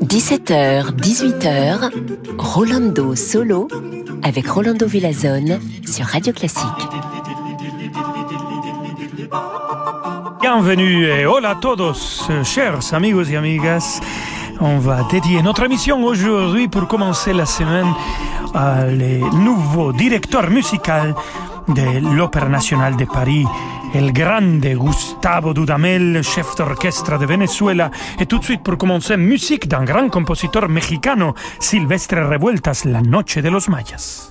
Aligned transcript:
17h, 0.00 0.96
18h, 0.96 1.90
Rolando 2.38 3.14
Solo 3.14 3.68
avec 4.22 4.48
Rolando 4.48 4.86
Villazone 4.86 5.60
sur 5.86 6.06
Radio 6.06 6.32
Classique. 6.32 6.64
Bienvenue 10.40 11.04
et 11.04 11.26
hola 11.26 11.50
a 11.50 11.56
todos, 11.56 12.30
chers 12.42 12.94
amigos 12.94 13.24
y 13.24 13.36
amigas. 13.36 14.00
On 14.60 14.78
va 14.78 15.02
dédier 15.10 15.42
notre 15.42 15.64
émission 15.64 16.02
aujourd'hui 16.02 16.68
pour 16.68 16.88
commencer 16.88 17.34
la 17.34 17.44
semaine 17.44 17.92
à 18.54 18.86
les 18.86 19.20
nouveaux 19.20 19.92
directeurs 19.92 20.48
musicaux 20.48 21.14
de 21.74 22.16
l'Opéra 22.16 22.48
nationale 22.48 22.96
de 22.96 23.04
Paris, 23.04 23.44
el 23.94 24.12
grande 24.12 24.74
Gustavo 24.74 25.52
Dudamel, 25.52 26.22
chef 26.22 26.54
d'orchestre 26.56 27.18
de 27.18 27.26
Venezuela, 27.26 27.90
et 28.18 28.26
tout 28.26 28.38
de 28.38 28.44
suite 28.44 28.62
pour 28.62 28.76
commencer, 28.76 29.16
musique 29.16 29.68
d'un 29.68 29.84
grand 29.84 30.08
compositeur 30.08 30.68
mexicano, 30.68 31.34
Silvestre 31.58 32.16
Revueltas, 32.16 32.82
La 32.84 33.00
Noche 33.00 33.38
de 33.38 33.48
los 33.48 33.68
Mayas. 33.68 34.30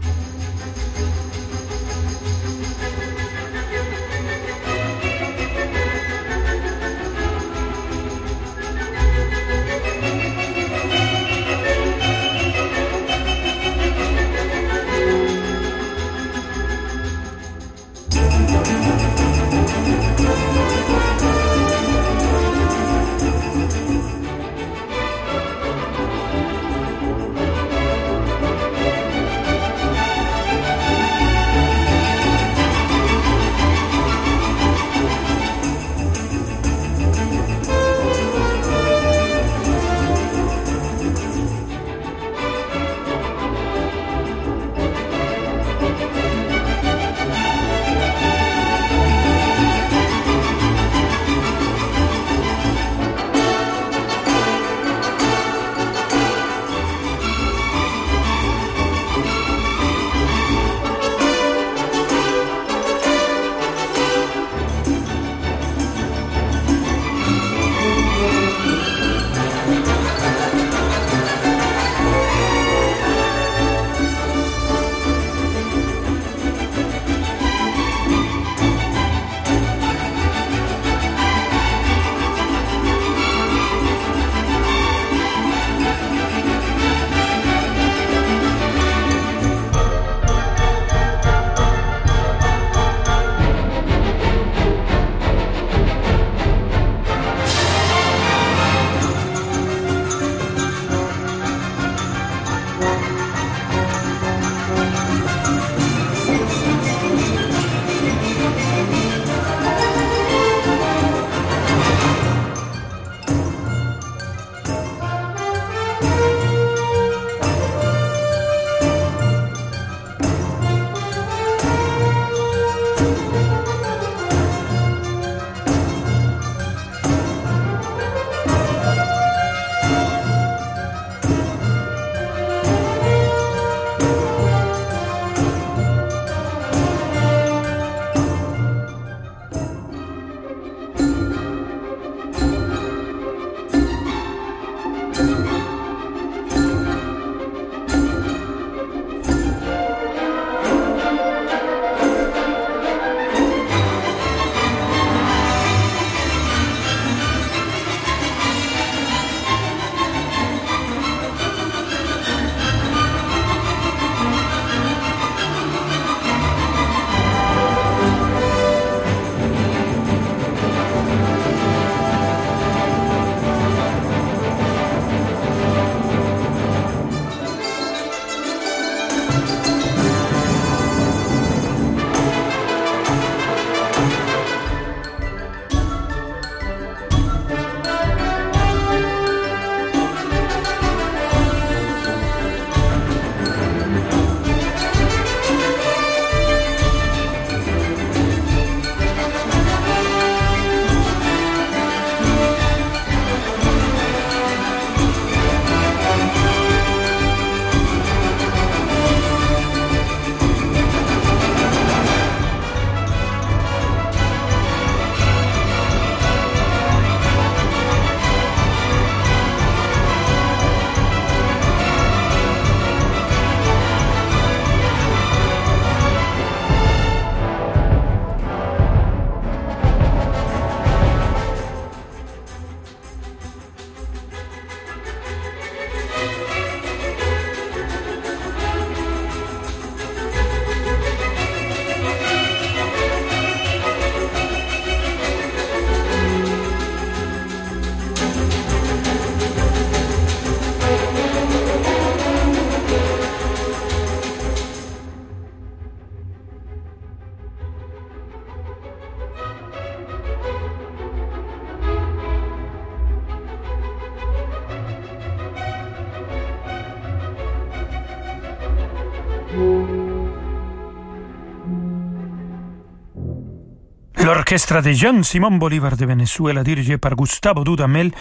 L'orchestre 274.33 274.81
de 274.81 274.93
John 274.93 275.23
Simón 275.23 275.57
Bolívar 275.57 275.97
de 275.97 276.05
Venezuela, 276.05 276.63
dirigé 276.63 276.99
par 276.99 277.15
Gustavo 277.15 277.63
Dudamel, 277.63 278.11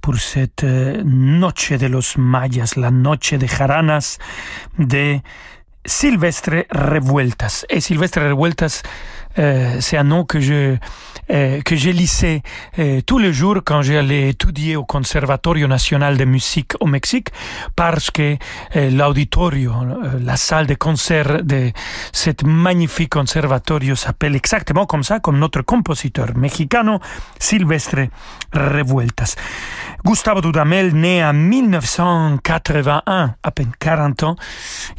pour 0.00 0.16
cette 0.16 0.64
euh, 0.64 1.02
Noche 1.04 1.72
de 1.72 1.86
los 1.86 2.16
Mayas, 2.18 2.72
la 2.76 2.90
Noche 2.90 3.34
de 3.34 3.46
Jaranas 3.46 4.18
de 4.78 5.20
Silvestre 5.84 6.66
Revueltas. 6.70 7.64
Et 7.68 7.80
Silvestre 7.80 8.20
Revueltas, 8.22 8.82
euh, 9.38 9.76
c'est 9.80 9.96
un 9.96 10.04
nom 10.04 10.24
que 10.24 10.40
je 10.40 10.76
euh, 11.30 11.60
j'ai 11.70 11.92
lissé 11.92 12.42
euh, 12.78 13.00
tous 13.00 13.18
les 13.18 13.32
jours 13.32 13.60
quand 13.64 13.80
j'allais 13.80 14.30
étudier 14.30 14.76
au 14.76 14.84
Conservatorio 14.84 15.66
Nacional 15.66 16.18
de 16.18 16.24
Musique 16.24 16.72
au 16.80 16.86
Mexique 16.86 17.28
parce 17.74 18.10
que 18.10 18.36
l'auditorio, 18.74 19.72
la 20.20 20.36
salle 20.36 20.66
de 20.66 20.74
concert 20.74 21.42
de 21.42 21.70
cet 22.12 22.44
magnifique 22.44 23.10
conservatorio 23.10 23.94
s'appelle 23.94 24.36
exactement 24.36 24.84
comme 24.84 25.02
ça, 25.02 25.20
comme 25.20 25.38
notre 25.38 25.62
compositeur 25.62 26.36
mexicano 26.36 27.00
Silvestre 27.38 28.08
Revueltas. 28.52 29.36
Gustavo 30.04 30.40
Dudamel, 30.40 30.94
né 30.94 31.24
en 31.24 31.32
1981, 31.32 33.34
à 33.42 33.50
peine 33.52 33.70
40 33.78 34.22
ans, 34.24 34.36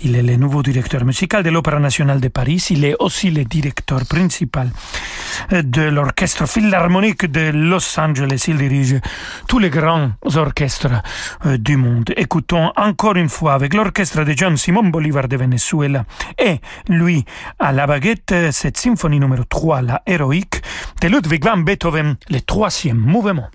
il 0.02 0.16
est 0.16 0.24
le 0.24 0.38
nouveau 0.38 0.64
directeur 0.64 1.04
musical 1.04 1.44
de 1.44 1.50
l'Opéra 1.50 1.80
nationale 1.80 2.22
de 2.22 2.30
Paris. 2.30 2.66
Il 2.70 2.86
est 2.86 2.96
aussi 3.00 3.30
le 3.30 3.44
directeur 3.44 4.06
principal 4.06 4.23
de 5.52 5.82
l'Orchestre 5.82 6.48
Philharmonique 6.48 7.26
de 7.26 7.52
Los 7.52 8.00
Angeles. 8.00 8.46
Il 8.48 8.58
dirige 8.58 9.00
tous 9.48 9.60
les 9.60 9.70
grands 9.70 10.12
orchestres 10.36 11.02
euh, 11.46 11.58
du 11.58 11.78
monde. 11.78 12.12
Écoutons 12.16 12.72
encore 12.76 13.16
une 13.16 13.30
fois 13.30 13.54
avec 13.54 13.74
l'orchestre 13.74 14.24
de 14.24 14.34
John 14.36 14.58
Simon 14.58 14.84
Bolivar 14.84 15.28
de 15.28 15.38
Venezuela 15.38 16.06
et 16.38 16.60
lui 16.88 17.26
à 17.60 17.72
la 17.72 17.88
baguette 17.88 18.34
cette 18.52 18.78
symphonie 18.78 19.20
numéro 19.20 19.44
3, 19.44 19.82
la 19.82 20.02
héroïque 20.06 20.62
de 21.02 21.08
Ludwig 21.08 21.44
van 21.44 21.58
Beethoven, 21.58 22.16
le 22.30 22.42
troisième 22.42 22.98
mouvement. 22.98 23.50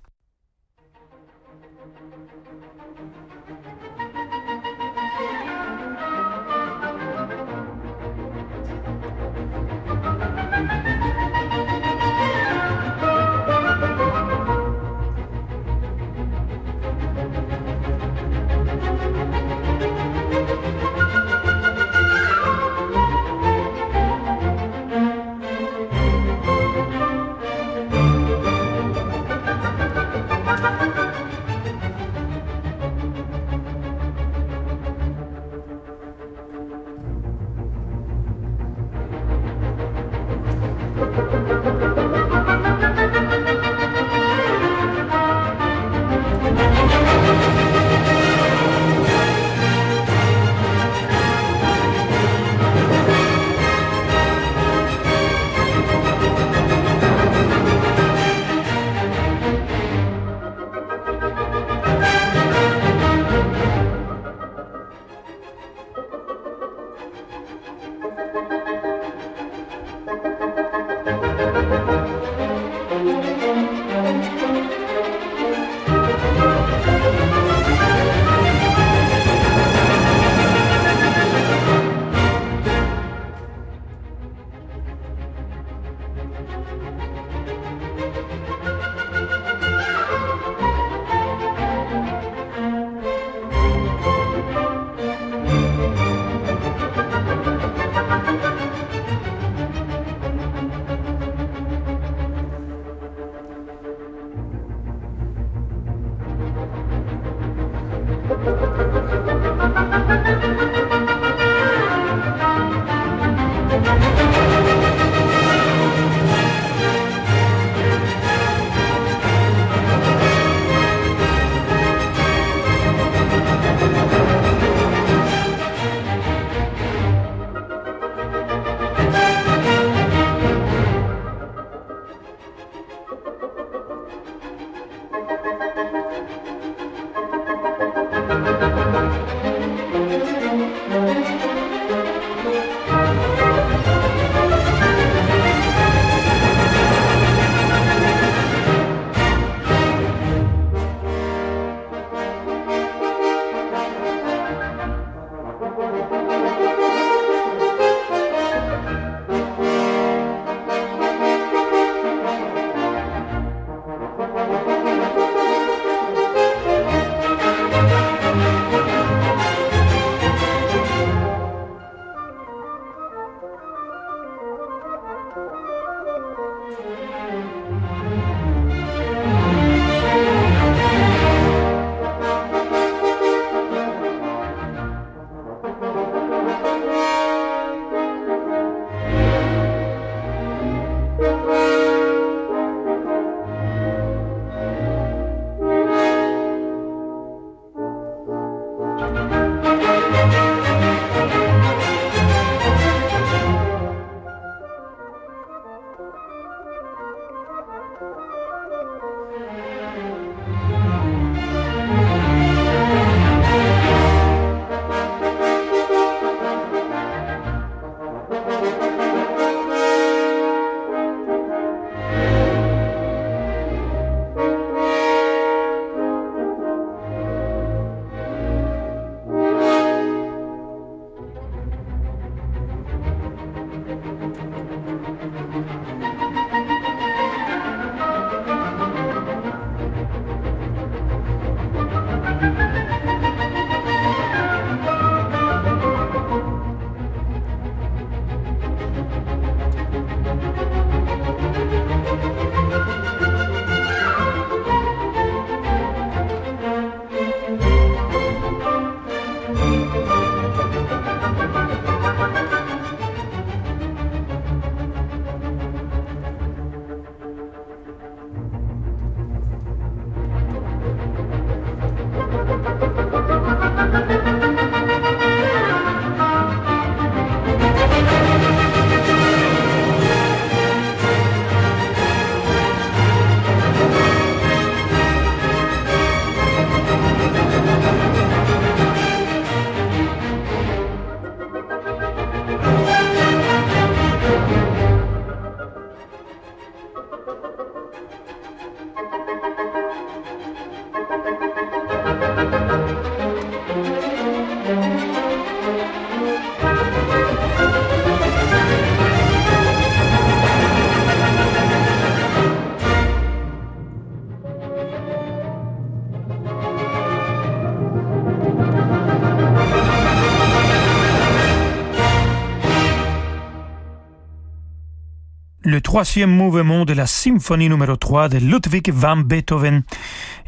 Le 325.78 325.82
troisième 325.82 326.30
mouvement 326.30 326.84
de 326.84 326.92
la 326.92 327.06
symphonie 327.06 327.68
numéro 327.68 327.94
3 327.94 328.30
de 328.30 328.38
Ludwig 328.38 328.90
van 328.92 329.18
Beethoven. 329.18 329.84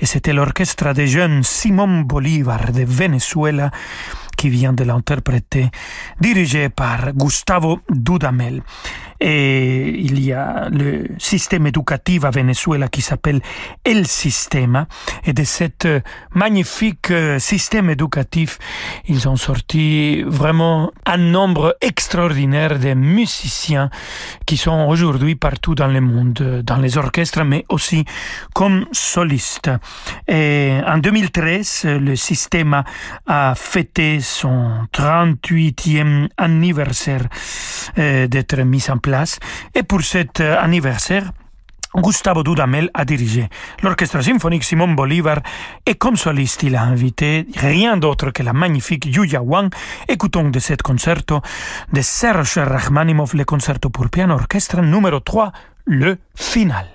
Et 0.01 0.05
c'était 0.05 0.33
l'orchestre 0.33 0.93
des 0.93 1.07
jeunes 1.07 1.45
Simon 1.45 2.01
Bolivar 2.01 2.73
de 2.73 2.83
Venezuela 2.83 3.71
qui 4.37 4.49
vient 4.49 4.73
de 4.73 4.83
l'interpréter, 4.83 5.69
dirigé 6.21 6.69
par 6.69 7.13
Gustavo 7.13 7.79
Dudamel. 7.91 8.65
Et 9.21 9.91
il 9.99 10.25
y 10.25 10.33
a 10.33 10.69
le 10.71 11.09
système 11.19 11.67
éducatif 11.67 12.25
à 12.25 12.31
Venezuela 12.31 12.89
qui 12.89 13.03
s'appelle 13.03 13.41
El 13.85 14.07
Sistema. 14.07 14.87
Et 15.25 15.35
de 15.35 15.45
cet 15.45 15.87
magnifique 16.35 17.12
système 17.39 17.91
éducatif, 17.91 18.59
ils 19.07 19.29
ont 19.29 19.37
sorti 19.37 20.23
vraiment 20.27 20.91
un 21.05 21.19
nombre 21.19 21.77
extraordinaire 21.83 22.79
de 22.79 22.95
musiciens 22.95 23.91
qui 24.47 24.57
sont 24.57 24.87
aujourd'hui 24.89 25.35
partout 25.35 25.75
dans 25.75 25.89
le 25.89 26.00
monde, 26.00 26.62
dans 26.65 26.79
les 26.79 26.97
orchestres, 26.97 27.45
mais 27.45 27.67
aussi 27.69 28.05
comme 28.55 28.87
solistes. 28.93 29.71
Et 30.27 30.79
en 30.87 30.97
2013, 30.97 31.83
le 32.00 32.17
système 32.17 32.83
a 33.27 33.55
fêté 33.55 34.21
son 34.21 34.87
38e 34.95 36.29
anniversaire 36.39 37.27
d'être 37.97 38.62
mis 38.62 38.91
en 38.91 38.97
place 38.97 39.10
et 39.75 39.83
pour 39.83 40.02
cet 40.02 40.40
anniversaire, 40.40 41.33
Gustavo 41.95 42.45
Dudamel 42.45 42.88
a 42.95 43.05
dirigé 43.05 43.49
l'orchestre 43.83 44.21
symphonique 44.21 44.62
Simon 44.62 44.88
Bolivar 44.95 45.40
et 45.85 45.97
comme 45.97 46.17
soliste 46.17 46.62
il 46.62 46.76
a 46.76 46.83
invité 46.83 47.47
rien 47.57 47.97
d'autre 47.97 48.31
que 48.31 48.45
la 48.45 48.52
magnifique 48.52 49.07
Yuya 49.07 49.43
Wang. 49.43 49.73
Écoutons 50.07 50.50
de 50.50 50.59
cet 50.61 50.83
concerto 50.83 51.40
de 51.93 52.00
Serge 52.00 52.59
Rachmaninoff 52.59 53.35
le 53.35 53.45
concerto 53.45 53.90
pour 53.90 54.09
piano 54.09 54.35
orchestre 54.35 54.81
numéro 54.81 55.19
3, 55.19 55.50
le 55.87 56.19
final. 56.37 56.87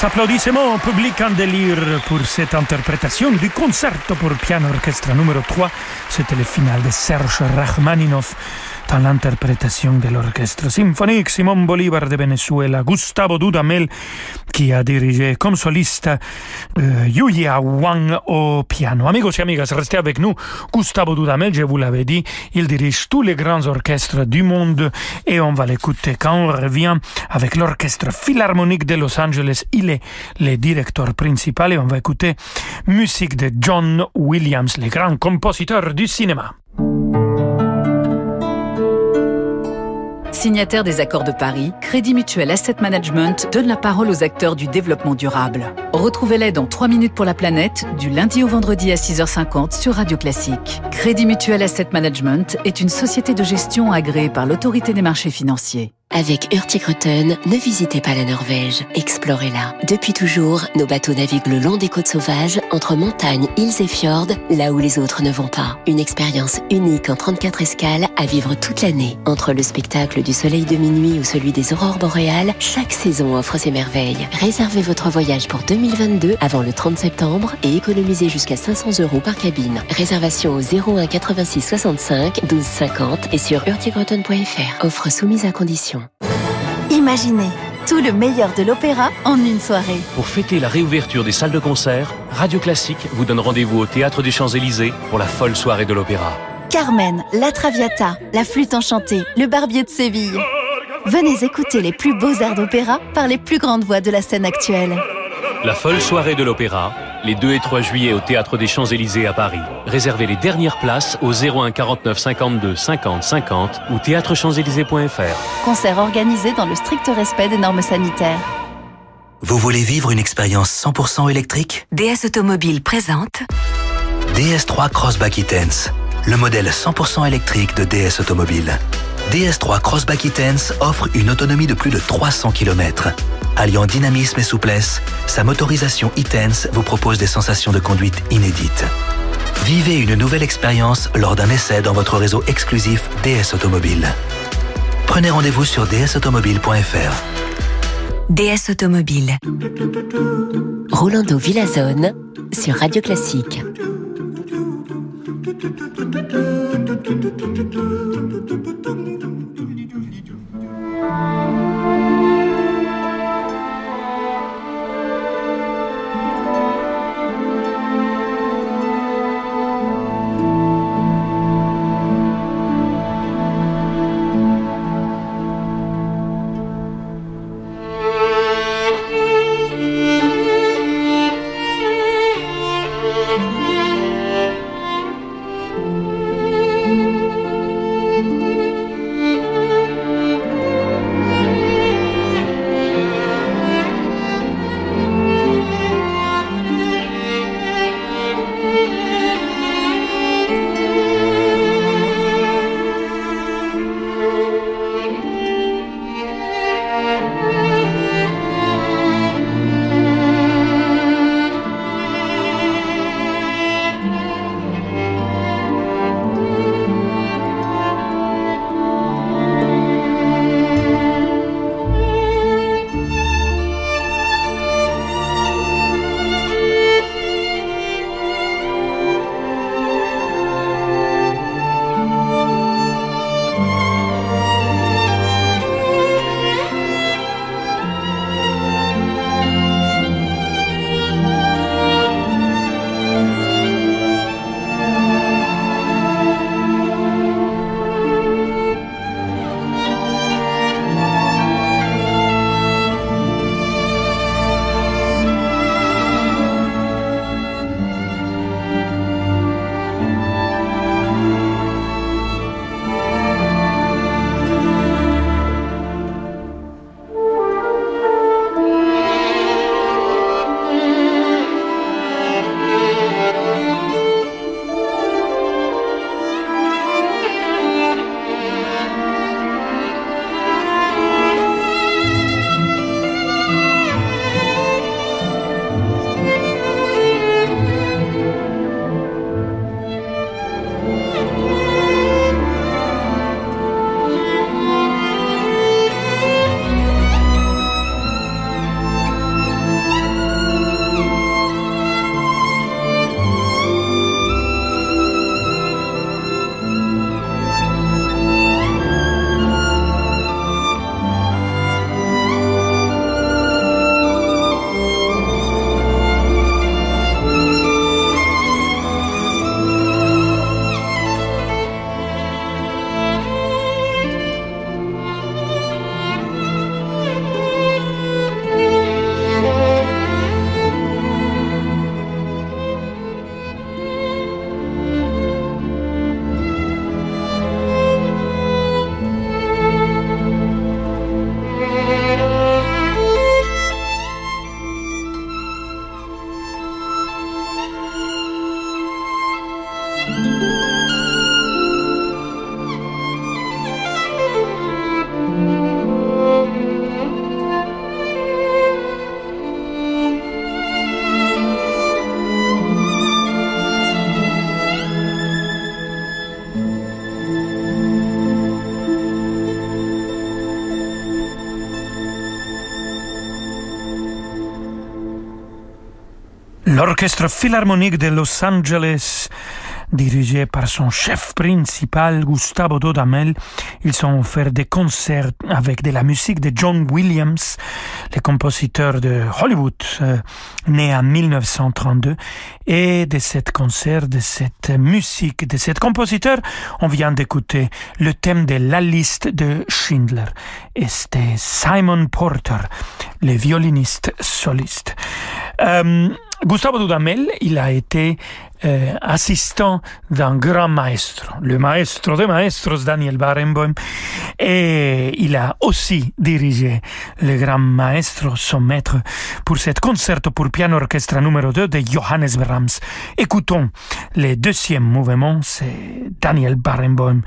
Des 0.00 0.06
applaudissements 0.06 0.74
au 0.74 0.78
public 0.78 1.20
en 1.20 1.30
délire 1.30 2.00
pour 2.08 2.20
cette 2.24 2.54
interprétation 2.54 3.32
du 3.32 3.50
concerto 3.50 4.14
pour 4.14 4.30
piano 4.30 4.68
orchestre 4.68 5.12
numéro 5.14 5.40
3. 5.46 5.70
C'était 6.08 6.36
le 6.36 6.44
final 6.44 6.82
de 6.82 6.90
Serge 6.90 7.42
Rachmaninoff 7.54 8.34
dans 8.88 8.98
l'interprétation 8.98 9.92
de 9.92 10.08
l'orchestre 10.08 10.70
symphonique 10.70 11.28
Simon 11.28 11.66
Bolivar 11.66 12.08
de 12.08 12.16
Venezuela, 12.16 12.82
Gustavo 12.82 13.38
Dudamel 13.38 13.88
qui 14.60 14.74
a 14.74 14.84
dirigé 14.84 15.36
comme 15.36 15.56
soliste 15.56 16.10
euh, 16.78 17.08
Yuya 17.08 17.62
Wang 17.62 18.18
au 18.26 18.62
piano. 18.62 19.08
Amigos 19.08 19.30
et 19.38 19.40
amigas, 19.40 19.72
restez 19.74 19.96
avec 19.96 20.18
nous. 20.18 20.34
Gustavo 20.70 21.14
Dudamel, 21.14 21.54
je 21.54 21.62
vous 21.62 21.78
l'avais 21.78 22.04
dit, 22.04 22.24
il 22.52 22.66
dirige 22.66 23.08
tous 23.08 23.22
les 23.22 23.36
grands 23.36 23.66
orchestres 23.66 24.26
du 24.26 24.42
monde 24.42 24.92
et 25.26 25.40
on 25.40 25.54
va 25.54 25.64
l'écouter 25.64 26.14
quand 26.18 26.34
on 26.34 26.48
revient 26.48 26.96
avec 27.30 27.56
l'orchestre 27.56 28.12
philharmonique 28.12 28.84
de 28.84 28.96
Los 28.96 29.18
Angeles. 29.18 29.64
Il 29.72 29.88
est 29.88 30.02
le 30.38 30.56
directeur 30.56 31.14
principal 31.14 31.72
et 31.72 31.78
on 31.78 31.86
va 31.86 31.96
écouter 31.96 32.34
musique 32.86 33.36
de 33.36 33.50
John 33.58 34.04
Williams, 34.14 34.76
le 34.76 34.90
grand 34.90 35.16
compositeur 35.16 35.94
du 35.94 36.06
cinéma. 36.06 36.52
Signataire 40.40 40.84
des 40.84 41.00
accords 41.00 41.24
de 41.24 41.32
Paris, 41.32 41.74
Crédit 41.82 42.14
Mutuel 42.14 42.50
Asset 42.50 42.76
Management 42.80 43.46
donne 43.52 43.66
la 43.66 43.76
parole 43.76 44.08
aux 44.08 44.24
acteurs 44.24 44.56
du 44.56 44.68
développement 44.68 45.14
durable. 45.14 45.74
Retrouvez-les 45.92 46.50
dans 46.50 46.64
3 46.64 46.88
minutes 46.88 47.12
pour 47.12 47.26
la 47.26 47.34
planète, 47.34 47.84
du 47.98 48.08
lundi 48.08 48.42
au 48.42 48.46
vendredi 48.46 48.90
à 48.90 48.94
6h50 48.94 49.78
sur 49.78 49.96
Radio 49.96 50.16
Classique. 50.16 50.80
Crédit 50.92 51.26
Mutuel 51.26 51.62
Asset 51.62 51.88
Management 51.92 52.56
est 52.64 52.80
une 52.80 52.88
société 52.88 53.34
de 53.34 53.44
gestion 53.44 53.92
agréée 53.92 54.30
par 54.30 54.46
l'autorité 54.46 54.94
des 54.94 55.02
marchés 55.02 55.28
financiers. 55.28 55.92
Avec 56.12 56.52
Hurtigruten, 56.52 57.38
ne 57.46 57.56
visitez 57.56 58.00
pas 58.00 58.14
la 58.14 58.24
Norvège, 58.24 58.84
explorez-la. 58.96 59.76
Depuis 59.86 60.12
toujours, 60.12 60.66
nos 60.74 60.84
bateaux 60.84 61.14
naviguent 61.14 61.46
le 61.46 61.60
long 61.60 61.76
des 61.76 61.88
côtes 61.88 62.08
sauvages, 62.08 62.60
entre 62.72 62.96
montagnes, 62.96 63.46
îles 63.56 63.80
et 63.80 63.86
fjords, 63.86 64.26
là 64.50 64.72
où 64.72 64.78
les 64.78 64.98
autres 64.98 65.22
ne 65.22 65.30
vont 65.30 65.46
pas. 65.46 65.78
Une 65.86 66.00
expérience 66.00 66.60
unique 66.68 67.08
en 67.10 67.14
34 67.16 67.62
escales 67.62 68.08
à 68.18 68.26
vivre 68.26 68.56
toute 68.56 68.82
l'année. 68.82 69.18
Entre 69.24 69.52
le 69.52 69.62
spectacle 69.62 70.22
du 70.22 70.32
soleil 70.32 70.64
de 70.64 70.76
minuit 70.76 71.20
ou 71.20 71.22
celui 71.22 71.52
des 71.52 71.72
aurores 71.72 71.98
boréales, 71.98 72.54
chaque 72.58 72.92
saison 72.92 73.36
offre 73.36 73.56
ses 73.56 73.70
merveilles. 73.70 74.28
Réservez 74.32 74.82
votre 74.82 75.10
voyage 75.10 75.46
pour 75.46 75.60
2022 75.60 76.34
avant 76.40 76.62
le 76.62 76.72
30 76.72 76.98
septembre 76.98 77.54
et 77.62 77.76
économisez 77.76 78.28
jusqu'à 78.28 78.56
500 78.56 79.00
euros 79.00 79.20
par 79.20 79.36
cabine. 79.36 79.80
Réservation 79.90 80.54
au 80.54 80.60
01 80.60 81.06
86 81.06 81.60
65 81.60 82.46
12 82.48 82.62
50 82.62 83.32
et 83.32 83.38
sur 83.38 83.66
hurtigruten.fr. 83.68 84.84
Offre 84.84 85.10
soumise 85.10 85.44
à 85.44 85.52
condition. 85.52 85.99
Imaginez 86.90 87.50
tout 87.86 88.00
le 88.00 88.12
meilleur 88.12 88.50
de 88.56 88.62
l'opéra 88.62 89.10
en 89.24 89.36
une 89.36 89.58
soirée. 89.58 90.00
Pour 90.14 90.26
fêter 90.26 90.60
la 90.60 90.68
réouverture 90.68 91.24
des 91.24 91.32
salles 91.32 91.50
de 91.50 91.58
concert, 91.58 92.14
Radio 92.30 92.60
Classique 92.60 93.08
vous 93.12 93.24
donne 93.24 93.40
rendez-vous 93.40 93.80
au 93.80 93.86
Théâtre 93.86 94.22
des 94.22 94.30
Champs-Élysées 94.30 94.92
pour 95.08 95.18
la 95.18 95.26
folle 95.26 95.56
soirée 95.56 95.86
de 95.86 95.94
l'opéra. 95.94 96.36
Carmen, 96.68 97.24
La 97.32 97.50
Traviata, 97.50 98.16
La 98.32 98.44
Flûte 98.44 98.74
Enchantée, 98.74 99.22
Le 99.36 99.46
Barbier 99.46 99.82
de 99.82 99.88
Séville. 99.88 100.38
Venez 101.06 101.42
écouter 101.42 101.80
les 101.80 101.92
plus 101.92 102.16
beaux 102.16 102.34
airs 102.34 102.54
d'opéra 102.54 103.00
par 103.14 103.26
les 103.26 103.38
plus 103.38 103.58
grandes 103.58 103.84
voix 103.84 104.00
de 104.00 104.10
la 104.10 104.22
scène 104.22 104.44
actuelle. 104.44 104.96
La 105.64 105.74
folle 105.74 106.00
soirée 106.00 106.36
de 106.36 106.44
l'opéra, 106.44 106.92
les 107.24 107.34
2 107.34 107.52
et 107.54 107.60
3 107.60 107.80
juillet 107.80 108.12
au 108.12 108.20
Théâtre 108.20 108.56
des 108.56 108.66
Champs-Élysées 108.66 109.26
à 109.26 109.32
Paris. 109.32 109.60
Réservez 109.86 110.26
les 110.26 110.36
dernières 110.36 110.78
places 110.78 111.18
au 111.22 111.32
01 111.32 111.70
49 111.70 112.18
52 112.18 112.76
50 112.76 113.22
50 113.22 113.80
ou 113.90 113.98
théâtrechamps-élysées.fr. 113.98 115.64
Concert 115.64 115.98
organisé 115.98 116.52
dans 116.52 116.66
le 116.66 116.74
strict 116.74 117.10
respect 117.14 117.48
des 117.48 117.58
normes 117.58 117.82
sanitaires. 117.82 118.40
Vous 119.42 119.56
voulez 119.56 119.82
vivre 119.82 120.10
une 120.10 120.18
expérience 120.18 120.70
100% 120.70 121.30
électrique? 121.30 121.86
DS 121.92 122.26
Automobile 122.26 122.82
présente 122.82 123.42
DS3 124.34 124.90
Crossback 124.90 125.38
E-Tense, 125.38 125.90
le 126.26 126.36
modèle 126.36 126.66
100% 126.66 127.26
électrique 127.26 127.74
de 127.74 127.84
DS 127.84 128.20
Automobile. 128.20 128.78
DS3 129.30 129.80
Crossback 129.80 130.26
E-Tense 130.26 130.72
offre 130.80 131.08
une 131.14 131.30
autonomie 131.30 131.68
de 131.68 131.74
plus 131.74 131.90
de 131.90 131.98
300 131.98 132.50
km. 132.50 133.10
Alliant 133.56 133.86
dynamisme 133.86 134.40
et 134.40 134.42
souplesse, 134.42 135.00
sa 135.28 135.44
motorisation 135.44 136.10
e-Tense 136.18 136.66
vous 136.72 136.82
propose 136.82 137.18
des 137.18 137.28
sensations 137.28 137.70
de 137.70 137.78
conduite 137.78 138.20
inédites. 138.32 138.84
Vivez 139.64 139.98
une 139.98 140.14
nouvelle 140.14 140.42
expérience 140.42 141.10
lors 141.14 141.36
d'un 141.36 141.48
essai 141.48 141.80
dans 141.80 141.92
votre 141.92 142.16
réseau 142.16 142.42
exclusif 142.48 143.08
DS 143.22 143.54
Automobile. 143.54 144.08
Prenez 145.06 145.30
rendez-vous 145.30 145.64
sur 145.64 145.86
dsautomobile.fr. 145.86 147.22
DS 148.30 148.70
Automobile. 148.70 149.38
Rolando 150.90 151.38
Villazone 151.38 152.14
sur 152.52 152.74
Radio 152.74 153.00
Classique. 153.00 153.62
L'Orchestre 377.10 377.40
Philharmonique 377.40 377.98
de 377.98 378.06
Los 378.06 378.44
Angeles, 378.44 379.28
dirigé 379.92 380.46
par 380.46 380.68
son 380.68 380.90
chef 380.90 381.34
principal 381.34 382.24
Gustavo 382.24 382.78
Dodamel, 382.78 383.34
ils 383.82 384.06
ont 384.06 384.22
fait 384.22 384.52
des 384.52 384.64
concerts 384.64 385.32
avec 385.48 385.82
de 385.82 385.90
la 385.90 386.04
musique 386.04 386.38
de 386.38 386.52
John 386.54 386.86
Williams, 386.88 387.56
le 388.14 388.20
compositeur 388.20 389.00
de 389.00 389.24
Hollywood, 389.42 389.74
euh, 390.02 390.18
né 390.68 390.94
en 390.94 391.02
1932. 391.02 392.14
Et 392.68 393.06
de 393.06 393.18
cet 393.18 393.50
concert, 393.50 394.06
de 394.06 394.20
cette 394.20 394.70
musique, 394.70 395.48
de 395.48 395.56
cet 395.56 395.80
compositeur, 395.80 396.38
on 396.80 396.86
vient 396.86 397.10
d'écouter 397.10 397.70
le 397.98 398.14
thème 398.14 398.46
de 398.46 398.54
la 398.54 398.80
liste 398.80 399.26
de 399.26 399.64
Schindler. 399.66 400.30
Et 400.76 400.86
c'était 400.86 401.34
Simon 401.36 402.06
Porter, 402.06 402.68
le 403.20 403.32
violoniste 403.32 404.14
soliste. 404.20 404.94
Euh, 405.60 406.08
Gustavo 406.46 406.78
Dudamel, 406.78 407.28
il 407.42 407.58
a 407.58 407.70
été 407.70 408.16
euh, 408.64 408.94
assistant 409.02 409.82
d'un 410.10 410.36
grand 410.36 410.68
maestro, 410.68 411.34
le 411.42 411.58
maestro 411.58 412.16
de 412.16 412.24
maestros 412.24 412.84
Daniel 412.84 413.18
Barenboim, 413.18 413.72
et 414.38 415.12
il 415.18 415.36
a 415.36 415.56
aussi 415.60 416.14
dirigé 416.16 416.80
le 417.20 417.36
grand 417.36 417.58
maestro, 417.58 418.36
son 418.36 418.60
maître, 418.60 418.96
pour 419.44 419.58
cet 419.58 419.80
concerto 419.80 420.30
pour 420.30 420.50
piano 420.50 420.76
orchestre 420.76 421.20
numéro 421.20 421.52
2 421.52 421.68
de 421.68 421.80
Johannes 421.90 422.36
Brahms. 422.38 422.80
Écoutons 423.18 423.68
le 424.16 424.34
deuxième 424.34 424.84
mouvement, 424.84 425.40
c'est 425.42 426.10
Daniel 426.20 426.56
Barenboim 426.56 427.20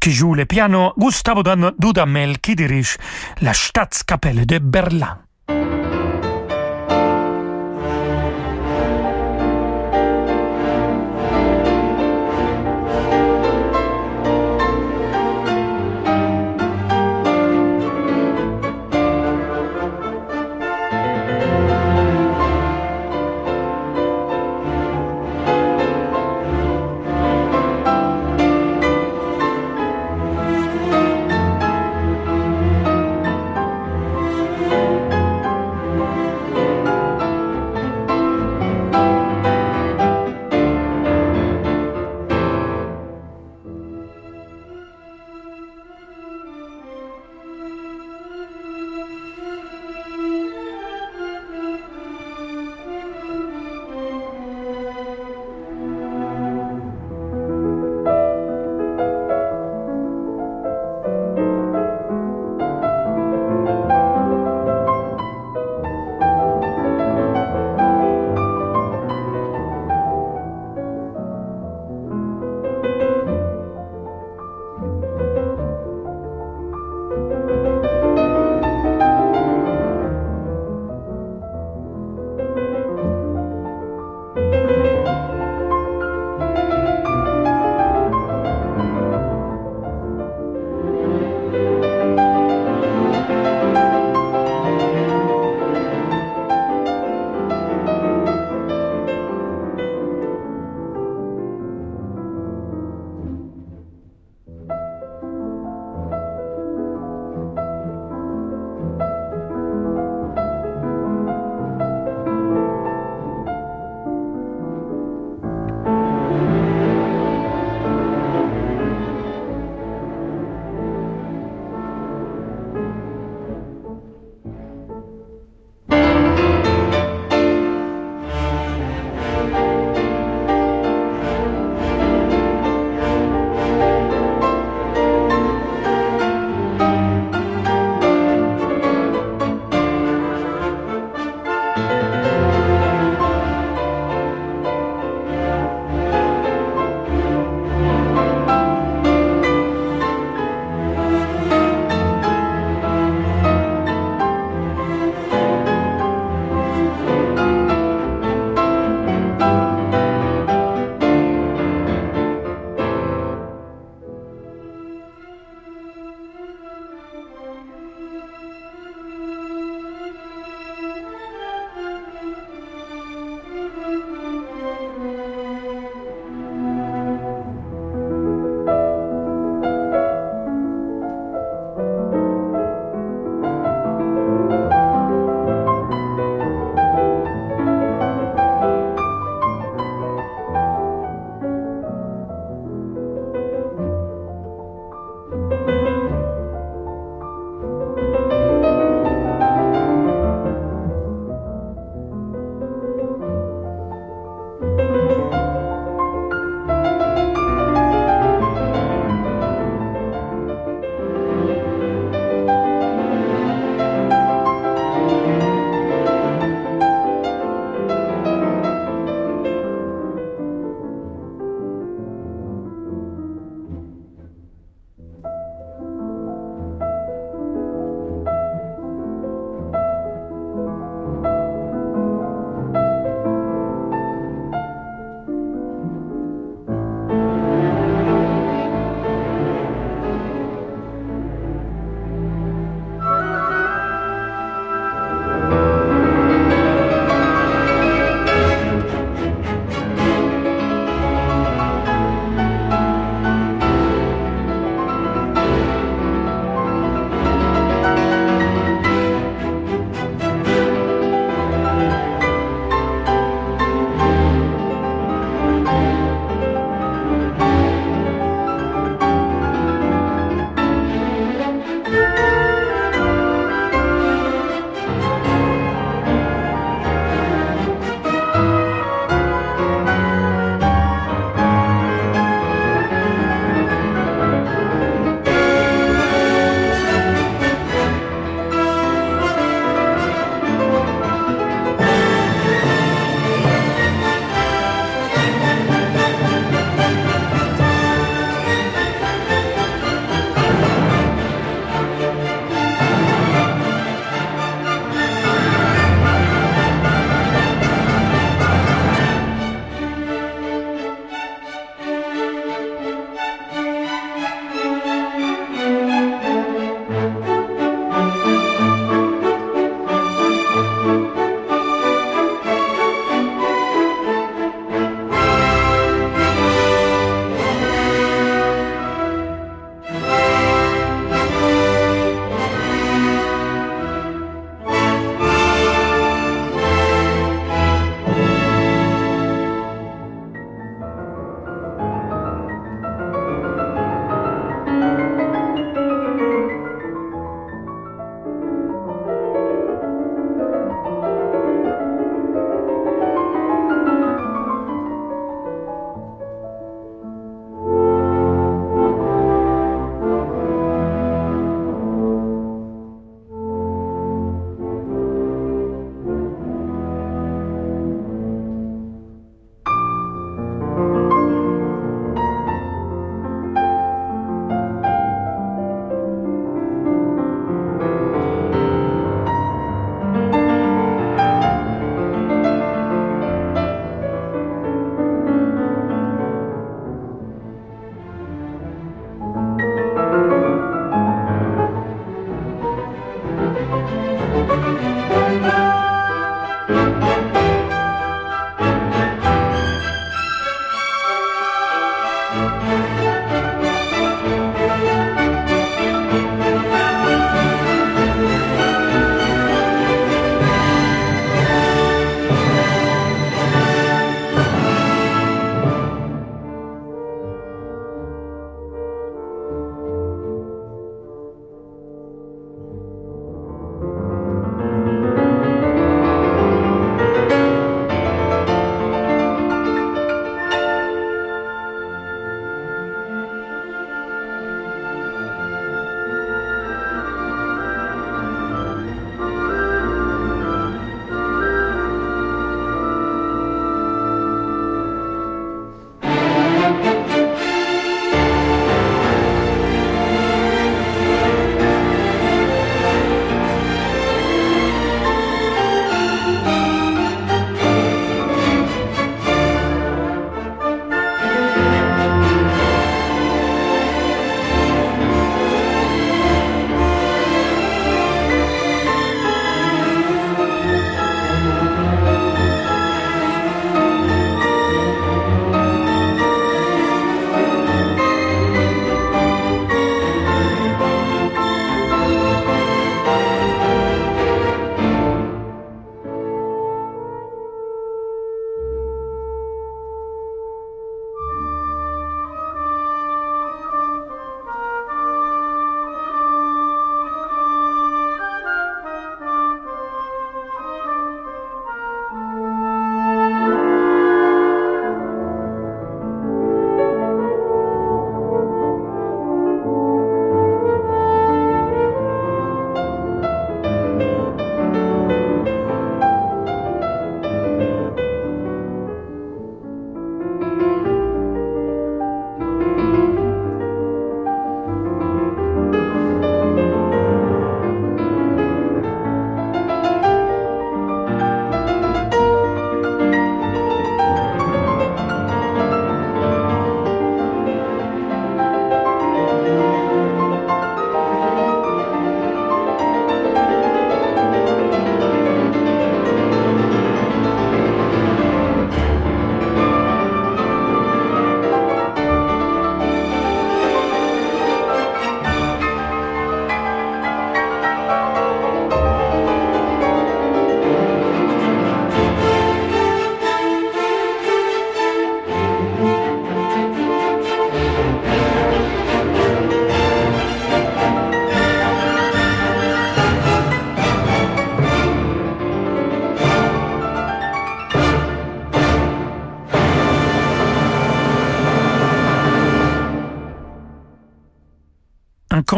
qui 0.00 0.12
joue 0.12 0.34
le 0.34 0.44
piano, 0.44 0.92
Gustavo 0.96 1.42
Dudamel 1.78 2.38
qui 2.38 2.54
dirige 2.54 2.98
la 3.42 3.52
Staatskapelle 3.52 4.46
de 4.46 4.58
Berlin. 4.58 5.18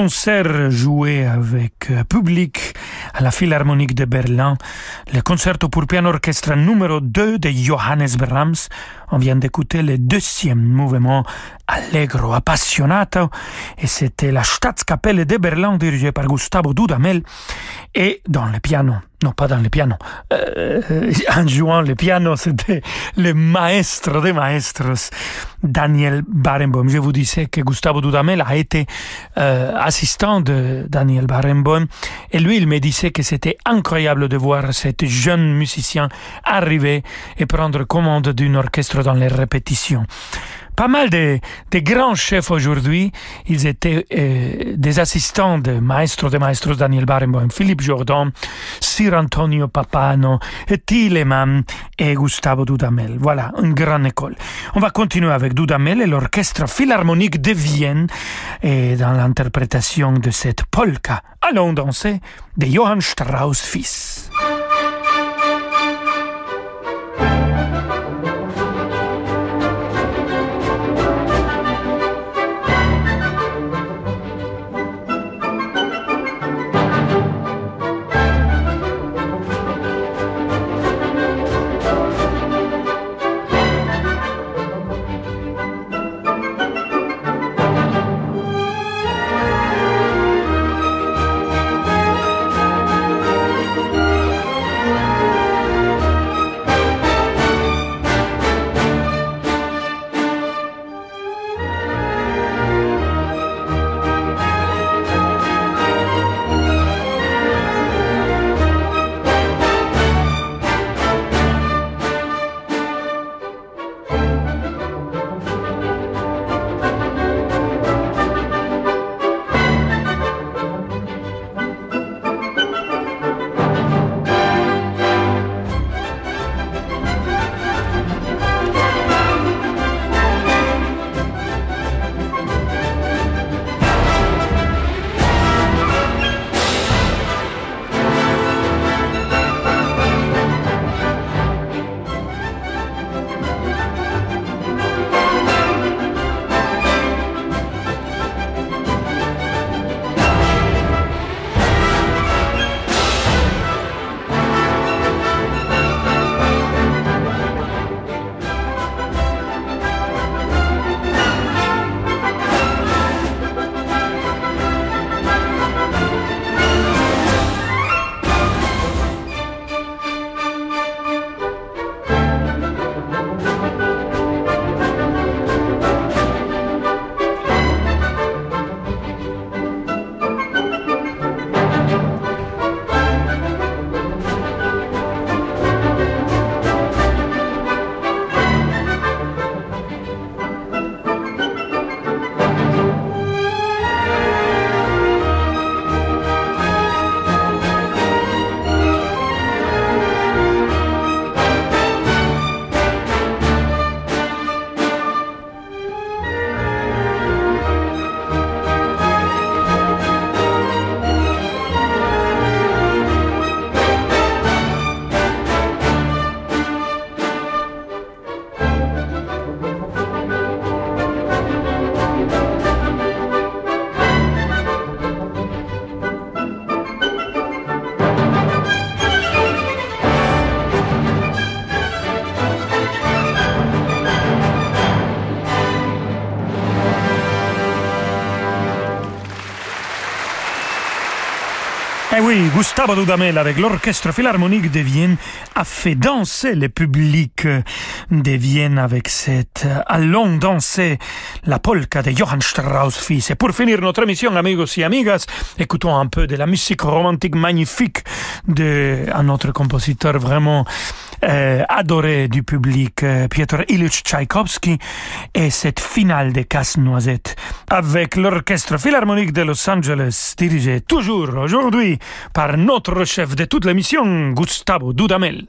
Concert 0.02 0.68
joué 0.68 1.24
avec 1.24 1.88
euh, 1.92 2.02
public 2.02 2.74
à 3.14 3.20
la 3.22 3.30
Philharmonique 3.30 3.94
de 3.94 4.04
Berlin, 4.04 4.56
le 5.14 5.20
concerto 5.20 5.68
pour 5.68 5.86
piano 5.86 6.08
orchestre 6.08 6.56
numéro 6.56 6.98
2 7.00 7.38
de 7.38 7.48
Johannes 7.50 8.16
Brahms. 8.18 8.66
On 9.12 9.18
vient 9.18 9.36
d'écouter 9.36 9.80
le 9.80 9.98
deuxième 9.98 10.60
mouvement 10.60 11.24
Allegro 11.68 12.32
Appassionato 12.32 13.30
et 13.78 13.86
c'était 13.86 14.32
la 14.32 14.42
Staatskapelle 14.42 15.24
de 15.24 15.36
Berlin 15.36 15.76
dirigée 15.76 16.10
par 16.10 16.26
Gustavo 16.26 16.74
Dudamel 16.74 17.22
et 17.94 18.22
dans 18.28 18.46
le 18.46 18.58
piano 18.58 18.94
non 19.22 19.32
pas 19.32 19.48
dans 19.48 19.58
le 19.58 19.68
piano, 19.68 19.96
euh, 20.32 21.12
en 21.36 21.46
jouant 21.46 21.80
le 21.80 21.94
piano, 21.94 22.36
c'était 22.36 22.82
le 23.16 23.34
maestro 23.34 24.20
des 24.20 24.32
maestros, 24.32 25.10
Daniel 25.62 26.22
Barenboim. 26.26 26.88
Je 26.88 26.98
vous 26.98 27.12
disais 27.12 27.46
que 27.46 27.60
Gustavo 27.60 28.00
Dudamel 28.00 28.42
a 28.46 28.56
été 28.56 28.86
euh, 29.38 29.72
assistant 29.76 30.40
de 30.40 30.86
Daniel 30.88 31.26
Barenboim 31.26 31.86
et 32.30 32.38
lui, 32.38 32.56
il 32.56 32.66
me 32.66 32.78
disait 32.78 33.10
que 33.10 33.22
c'était 33.22 33.56
incroyable 33.64 34.28
de 34.28 34.36
voir 34.36 34.72
cet 34.74 35.04
jeune 35.06 35.54
musicien 35.54 36.08
arriver 36.44 37.02
et 37.38 37.46
prendre 37.46 37.84
commande 37.84 38.28
d'un 38.28 38.54
orchestre 38.54 39.02
dans 39.02 39.14
les 39.14 39.28
répétitions 39.28 40.06
pas 40.76 40.88
mal 40.88 41.10
de, 41.10 41.38
de 41.70 41.78
grands 41.80 42.14
chefs 42.14 42.50
aujourd'hui. 42.50 43.12
Ils 43.46 43.66
étaient 43.66 44.06
euh, 44.12 44.74
des 44.76 44.98
assistants 44.98 45.58
de 45.58 45.72
maestro 45.72 46.30
de 46.30 46.38
maestros 46.38 46.76
Daniel 46.76 47.04
Barenboim, 47.04 47.50
Philippe 47.50 47.82
Jordan, 47.82 48.32
Sir 48.80 49.11
Antonio 49.14 49.68
Papano, 49.68 50.38
Thielemann 50.86 51.62
et 51.98 52.14
Gustavo 52.14 52.64
Dudamel. 52.64 53.16
Voilà, 53.18 53.52
une 53.62 53.74
grande 53.74 54.06
école. 54.06 54.36
On 54.74 54.80
va 54.80 54.90
continuer 54.90 55.32
avec 55.32 55.54
Dudamel 55.54 56.00
et 56.00 56.06
l'orchestre 56.06 56.68
philharmonique 56.68 57.40
de 57.40 57.52
Vienne 57.52 58.06
et 58.62 58.96
dans 58.96 59.12
l'interprétation 59.12 60.12
de 60.12 60.30
cette 60.30 60.64
polka 60.64 61.22
Allons 61.40 61.72
danser 61.72 62.20
de 62.56 62.66
Johann 62.66 63.00
Strauss 63.00 63.60
fils. 63.60 64.11
Gustavo 242.34 242.94
Dudamel 242.94 243.36
avec 243.36 243.58
l'Orchestre 243.58 244.10
Philharmonique 244.10 244.70
de 244.70 244.80
Vienne 244.80 245.16
a 245.54 245.64
fait 245.64 245.94
danser 245.94 246.54
le 246.54 246.70
public 246.70 247.46
de 248.10 248.30
Vienne 248.30 248.78
avec 248.78 249.08
cette 249.08 249.66
Allons 249.86 250.38
danser 250.38 250.98
la 251.44 251.58
polka 251.58 252.02
de 252.02 252.10
Johann 252.12 252.40
Strauss 252.40 252.96
fils. 252.96 253.30
Et 253.30 253.34
pour 253.34 253.50
finir 253.50 253.82
notre 253.82 254.02
émission, 254.04 254.34
amigos 254.34 254.78
et 254.78 254.84
amigas, 254.84 255.26
écoutons 255.58 255.94
un 255.94 256.06
peu 256.06 256.26
de 256.26 256.36
la 256.36 256.46
musique 256.46 256.80
romantique 256.80 257.34
magnifique 257.34 257.98
de 258.48 259.04
un 259.12 259.28
autre 259.28 259.52
compositeur 259.52 260.18
vraiment 260.18 260.64
euh, 261.24 261.62
adoré 261.68 262.28
du 262.28 262.42
public, 262.42 263.02
euh, 263.02 263.28
Piotr 263.28 263.62
Ilyich 263.68 264.02
Tchaïkovski, 264.02 264.78
et 265.34 265.50
cette 265.50 265.80
finale 265.80 266.32
de 266.32 266.42
Casse-Noisette 266.42 267.36
avec 267.70 268.16
l'Orchestre 268.16 268.78
Philharmonique 268.78 269.32
de 269.32 269.42
Los 269.42 269.68
Angeles, 269.70 270.34
dirigé 270.36 270.80
toujours 270.80 271.28
aujourd'hui 271.36 271.98
par 272.32 272.56
notre 272.56 273.04
chef 273.04 273.36
de 273.36 273.44
toute 273.44 273.64
l'émission, 273.64 274.30
Gustavo 274.30 274.92
Dudamel. 274.92 275.46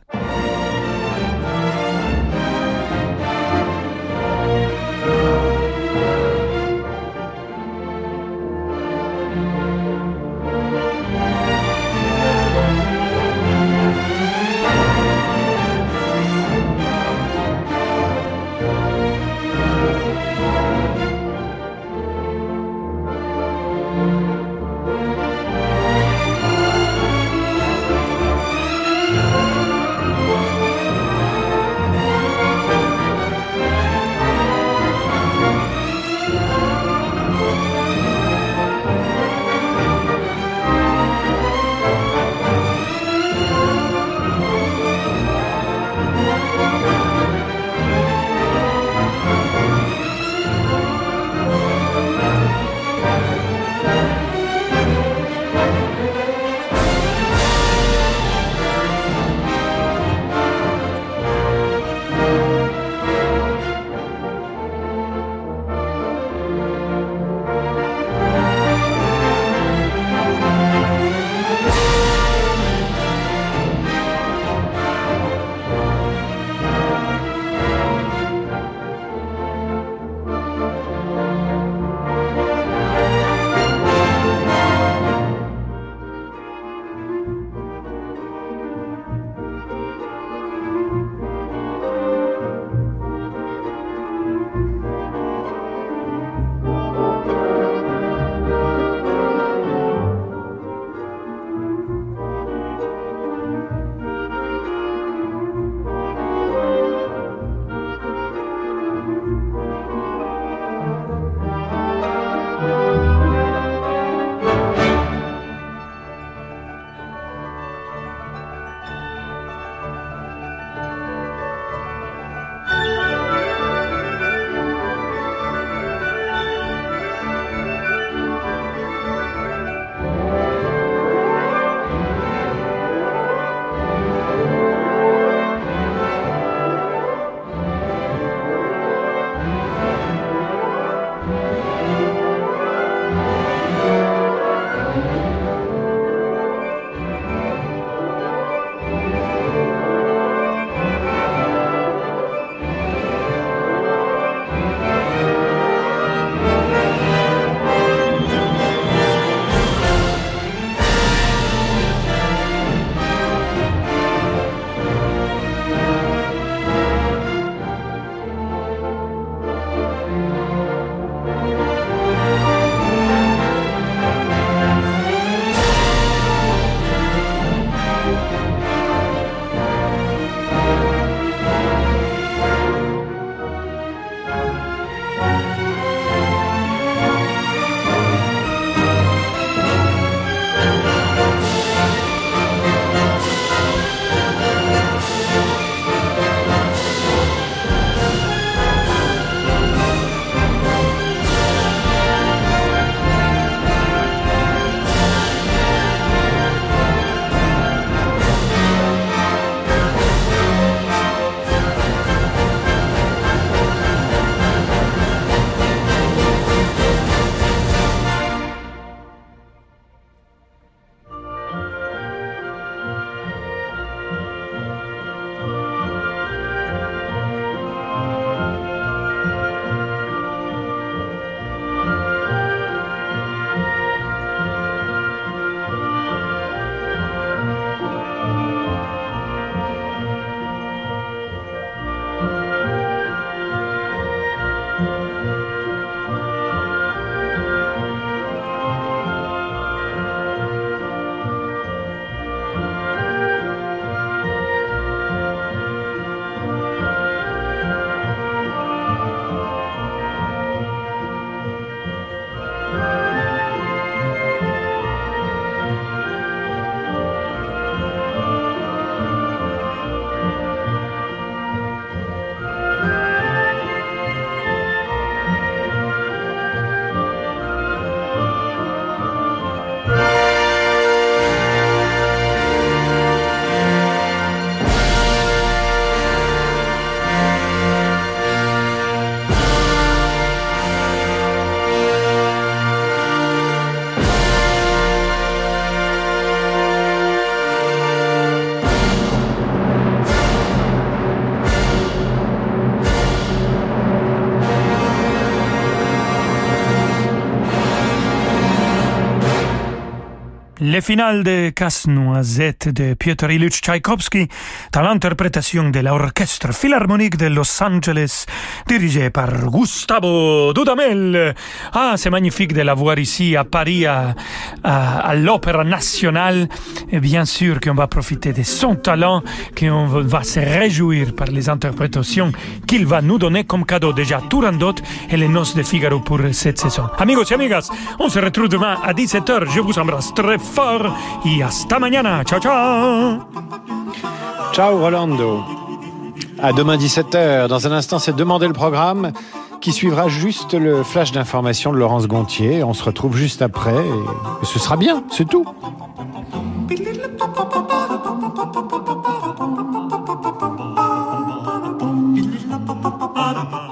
Final 310.83 311.23
de 311.23 311.49
Casse-Noisette 311.51 312.67
de 312.67 312.93
Piotr 312.93 313.31
Ilyich 313.31 313.61
Tchaïkovski 313.61 314.27
dans 314.73 314.81
l'interprétation 314.81 315.69
de 315.69 315.79
l'Orchestre 315.79 316.53
Philharmonique 316.53 317.15
de 317.15 317.27
Los 317.27 317.63
Angeles 317.63 318.25
dirigé 318.67 319.09
par 319.09 319.29
Gustavo 319.49 320.51
Dudamel. 320.51 321.35
Ah, 321.71 321.93
c'est 321.95 322.09
magnifique 322.09 322.51
de 322.51 322.61
la 322.61 322.73
voir 322.73 322.99
ici 322.99 323.37
à 323.37 323.45
Paris 323.45 323.85
à 323.85 325.15
l'Opéra 325.15 325.63
Nationale. 325.63 326.49
Et 326.91 326.99
bien 326.99 327.23
sûr 327.23 327.61
qu'on 327.61 327.75
va 327.75 327.87
profiter 327.87 328.33
de 328.33 328.43
son 328.43 328.75
talent, 328.75 329.23
qu'on 329.57 329.87
va 329.87 330.23
se 330.23 330.41
réjouir 330.41 331.15
par 331.15 331.27
les 331.27 331.47
interprétations 331.47 332.33
qu'il 332.67 332.85
va 332.85 333.01
nous 333.01 333.17
donner 333.17 333.45
comme 333.45 333.65
cadeau 333.65 333.93
déjà 333.93 334.21
Turandot 334.29 334.75
et 335.09 335.15
les 335.15 335.29
Noces 335.29 335.55
de 335.55 335.63
Figaro 335.63 336.01
pour 336.01 336.19
cette 336.33 336.59
saison. 336.59 336.89
Amigos 336.97 337.23
et 337.31 337.35
amigas, 337.35 337.69
on 337.99 338.09
se 338.09 338.19
retrouve 338.19 338.49
demain 338.49 338.77
à 338.83 338.91
17h. 338.93 339.49
Je 339.49 339.61
vous 339.61 339.79
embrasse 339.79 340.13
très 340.13 340.37
fort 340.37 340.72
y 341.25 341.41
hasta 341.41 341.79
mañana. 341.79 342.23
Ciao, 342.23 342.39
ciao. 342.39 343.19
Ciao 344.53 344.77
Rolando. 344.77 345.43
À 346.41 346.53
demain 346.53 346.77
17h. 346.77 347.47
Dans 347.47 347.67
un 347.67 347.71
instant, 347.71 347.99
c'est 347.99 348.15
demander 348.15 348.47
le 348.47 348.53
programme 348.53 349.11
qui 349.61 349.71
suivra 349.71 350.09
juste 350.09 350.53
le 350.53 350.83
flash 350.83 351.11
d'information 351.11 351.71
de 351.71 351.77
Laurence 351.77 352.07
Gontier. 352.07 352.63
On 352.63 352.73
se 352.73 352.83
retrouve 352.83 353.15
juste 353.15 353.41
après 353.41 353.75
et, 353.75 354.45
ce 354.45 354.59
sera 354.59 354.75
bien, 354.75 355.03
c'est 355.09 355.27
tout. 355.27 355.45